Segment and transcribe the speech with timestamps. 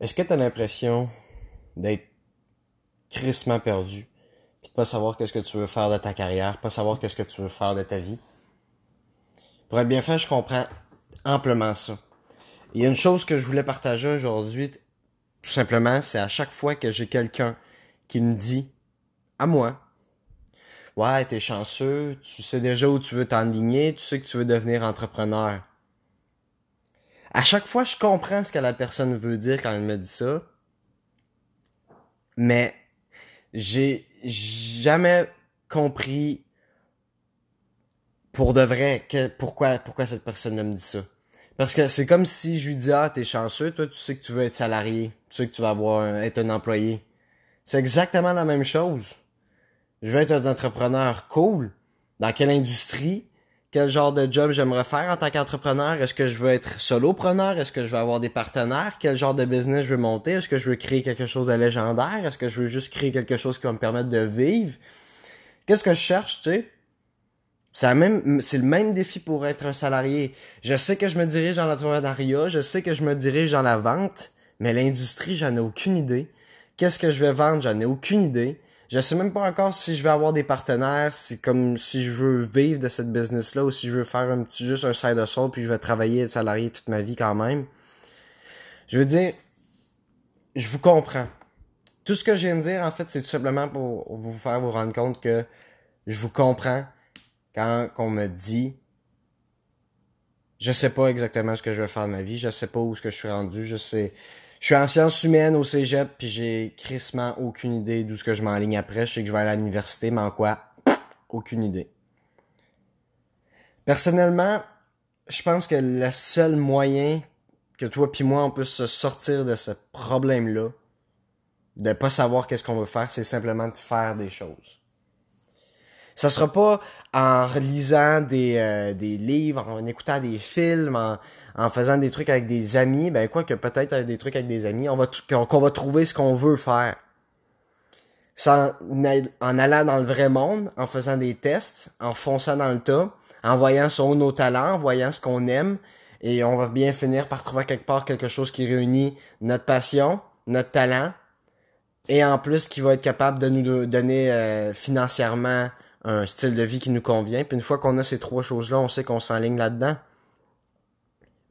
[0.00, 1.10] Est-ce que tu as l'impression
[1.76, 2.06] d'être
[3.10, 4.08] crissement perdu,
[4.62, 7.16] puis de pas savoir qu'est-ce que tu veux faire de ta carrière, pas savoir qu'est-ce
[7.16, 8.18] que tu veux faire de ta vie?
[9.68, 10.64] Pour être bien fait, je comprends
[11.24, 11.98] amplement ça.
[12.72, 14.70] Il y a une chose que je voulais partager aujourd'hui,
[15.42, 17.56] tout simplement, c'est à chaque fois que j'ai quelqu'un
[18.08, 18.72] qui me dit
[19.38, 19.80] à moi,
[20.96, 24.46] ouais, t'es chanceux, tu sais déjà où tu veux t'enligner, tu sais que tu veux
[24.46, 25.60] devenir entrepreneur
[27.32, 30.06] à chaque fois, je comprends ce que la personne veut dire quand elle me dit
[30.06, 30.42] ça.
[32.36, 32.74] Mais
[33.52, 35.28] j'ai jamais
[35.68, 36.44] compris
[38.32, 39.06] pour de vrai
[39.38, 41.00] pourquoi cette personne me dit ça.
[41.56, 44.24] Parce que c'est comme si je lui dis, ah, t'es chanceux, toi, tu sais que
[44.24, 45.12] tu veux être salarié.
[45.28, 47.04] Tu sais que tu vas avoir être un employé.
[47.64, 49.14] C'est exactement la même chose.
[50.02, 51.72] Je veux être un entrepreneur cool.
[52.18, 53.26] Dans quelle industrie?
[53.70, 55.94] Quel genre de job j'aimerais faire en tant qu'entrepreneur?
[56.02, 57.56] Est-ce que je veux être solopreneur?
[57.58, 58.94] Est-ce que je veux avoir des partenaires?
[58.98, 60.32] Quel genre de business je veux monter?
[60.32, 62.26] Est-ce que je veux créer quelque chose de légendaire?
[62.26, 64.74] Est-ce que je veux juste créer quelque chose qui va me permettre de vivre?
[65.66, 66.68] Qu'est-ce que je cherche, tu sais?
[67.72, 70.34] C'est même, c'est le même défi pour être un salarié.
[70.62, 73.62] Je sais que je me dirige dans l'entrepreneuriat, je sais que je me dirige dans
[73.62, 76.28] la vente, mais l'industrie, j'en ai aucune idée.
[76.76, 77.62] Qu'est-ce que je vais vendre?
[77.62, 78.60] J'en ai aucune idée.
[78.90, 82.10] Je sais même pas encore si je vais avoir des partenaires, si comme si je
[82.10, 84.92] veux vivre de cette business là ou si je veux faire un petit juste un
[84.92, 87.66] side hustle puis je vais travailler être salarié toute ma vie quand même.
[88.88, 89.34] Je veux dire
[90.56, 91.28] je vous comprends.
[92.04, 94.60] Tout ce que je viens de dire en fait, c'est tout simplement pour vous faire
[94.60, 95.44] vous rendre compte que
[96.08, 96.84] je vous comprends
[97.54, 98.74] quand on me dit
[100.58, 102.80] je sais pas exactement ce que je vais faire de ma vie, je sais pas
[102.80, 104.12] où je suis rendu, je sais
[104.60, 108.34] je suis en sciences humaines au cégep, puis j'ai crissement aucune idée d'où ce que
[108.34, 109.06] je m'enligne après.
[109.06, 110.60] Je sais que je vais à l'université, mais en quoi?
[111.30, 111.90] Aucune idée.
[113.86, 114.62] Personnellement,
[115.28, 117.22] je pense que le seul moyen
[117.78, 120.68] que toi puis moi on peut se sortir de ce problème-là,
[121.76, 124.79] de pas savoir qu'est-ce qu'on veut faire, c'est simplement de faire des choses.
[126.20, 126.80] Ça sera pas
[127.14, 131.16] en lisant des, euh, des livres, en écoutant des films, en,
[131.54, 134.66] en faisant des trucs avec des amis, ben quoi que peut-être des trucs avec des
[134.66, 136.96] amis, on va qu'on va trouver ce qu'on veut faire.
[138.34, 138.72] Sans,
[139.40, 143.08] en allant dans le vrai monde, en faisant des tests, en fonçant dans le tas,
[143.42, 145.78] en voyant son nos talents, en voyant ce qu'on aime,
[146.20, 150.20] et on va bien finir par trouver quelque part quelque chose qui réunit notre passion,
[150.46, 151.14] notre talent,
[152.10, 155.70] et en plus qui va être capable de nous donner euh, financièrement
[156.04, 157.44] un style de vie qui nous convient.
[157.44, 159.96] Puis une fois qu'on a ces trois choses-là, on sait qu'on s'enligne là-dedans.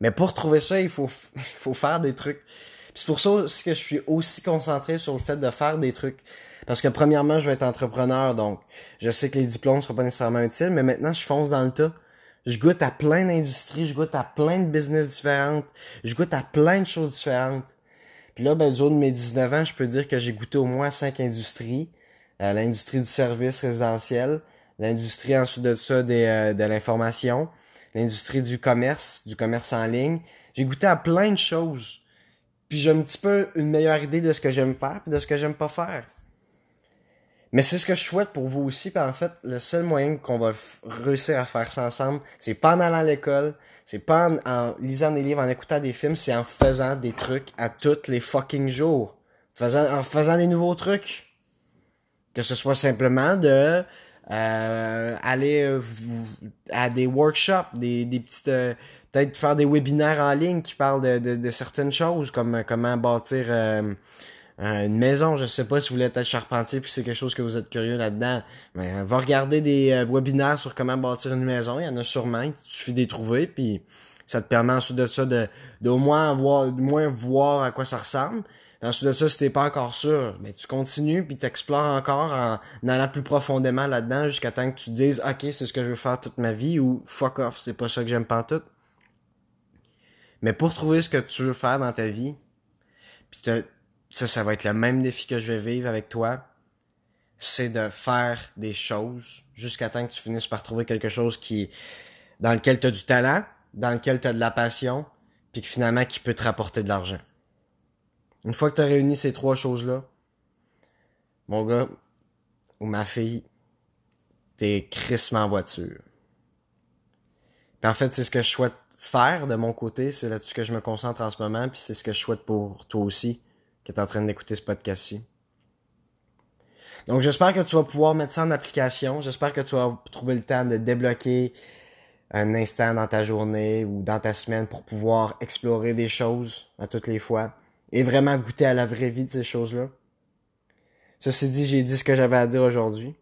[0.02, 2.42] Mais pour trouver ça, il faut, il faut faire des trucs.
[2.96, 6.20] C'est pour ça que je suis aussi concentré sur le fait de faire des trucs.
[6.66, 8.60] Parce que premièrement, je vais être entrepreneur, donc
[9.00, 11.64] je sais que les diplômes ne seront pas nécessairement utiles, mais maintenant, je fonce dans
[11.64, 11.94] le tas.
[12.46, 15.66] Je goûte à plein d'industries, je goûte à plein de business différentes,
[16.04, 17.76] je goûte à plein de choses différentes.
[18.36, 20.58] Puis là, ben, du haut de mes 19 ans, je peux dire que j'ai goûté
[20.58, 21.90] au moins cinq industries.
[22.41, 24.41] Euh, l'industrie du service résidentiel,
[24.79, 27.50] l'industrie ensuite de ça euh, de l'information,
[27.94, 30.22] l'industrie du commerce, du commerce en ligne.
[30.53, 32.00] J'ai goûté à plein de choses.
[32.69, 35.19] Puis j'ai un petit peu une meilleure idée de ce que j'aime faire et de
[35.19, 36.05] ce que j'aime pas faire.
[37.51, 38.91] Mais c'est ce que je souhaite pour vous aussi.
[38.91, 42.75] Puis en fait, le seul moyen qu'on va réussir à faire ça ensemble, c'est pas
[42.75, 46.35] en allant à l'école, c'est pas en, lisant des livres, en écoutant des films, c'est
[46.35, 49.17] en faisant des trucs à tous les fucking jours.
[49.59, 51.28] En faisant des nouveaux trucs.
[52.34, 53.84] Que ce soit simplement de
[54.31, 55.81] euh, aller euh,
[56.69, 58.75] à des workshops, des, des petites euh,
[59.12, 63.50] peut-être faire des webinaires en ligne qui parlent de, de, certaines choses comme comment bâtir
[63.50, 65.35] une maison.
[65.35, 67.72] Je sais pas si vous voulez être charpentier puis c'est quelque chose que vous êtes
[67.72, 68.44] curieux là-dedans.
[68.75, 71.79] Mais va regarder des webinaires sur comment bâtir une maison.
[71.79, 72.44] Il y en a sûrement.
[72.44, 73.81] Il suffit de les trouver puis
[74.28, 75.47] ça te permet ensuite de ça de,
[75.81, 78.44] de au moins voir, au moins voir à quoi ça ressemble.
[78.81, 83.09] Ensuite de ça, si pas encore sûr, mais tu continues puis t'explores encore en, allant
[83.09, 85.95] plus profondément là-dedans jusqu'à temps que tu te dises OK, c'est ce que je veux
[85.97, 88.62] faire toute ma vie ou fuck off, c'est pas ça que j'aime pas tout.
[90.41, 92.35] Mais pour trouver ce que tu veux faire dans ta vie,
[93.30, 93.42] puis
[94.09, 96.45] ça, ça va être le même défi que je vais vivre avec toi,
[97.38, 101.69] c'est de faire des choses jusqu'à temps que tu finisses par trouver quelque chose qui
[102.39, 103.44] dans lequel tu as du talent,
[103.74, 105.06] dans lequel tu as de la passion,
[105.51, 107.19] puis que finalement qui peut te rapporter de l'argent.
[108.45, 110.03] Une fois que tu as réuni ces trois choses-là,
[111.47, 111.88] mon gars
[112.80, 113.44] ou ma fille,
[114.57, 116.01] t'es crissement en voiture.
[117.81, 120.63] Puis en fait, c'est ce que je souhaite faire de mon côté, c'est là-dessus que
[120.63, 123.41] je me concentre en ce moment, puis c'est ce que je souhaite pour toi aussi,
[123.83, 125.25] qui est en train d'écouter ce podcast-ci.
[127.07, 130.35] Donc j'espère que tu vas pouvoir mettre ça en application, j'espère que tu vas trouver
[130.35, 131.53] le temps de débloquer
[132.31, 136.88] un instant dans ta journée ou dans ta semaine pour pouvoir explorer des choses à
[136.88, 137.53] toutes les fois
[137.91, 139.89] et vraiment goûter à la vraie vie de ces choses-là.
[141.19, 143.15] Ceci dit, j'ai dit ce que j'avais à dire aujourd'hui.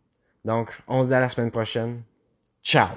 [0.46, 2.04] Donc, on se dit à la semaine prochaine.
[2.64, 2.90] Ciao!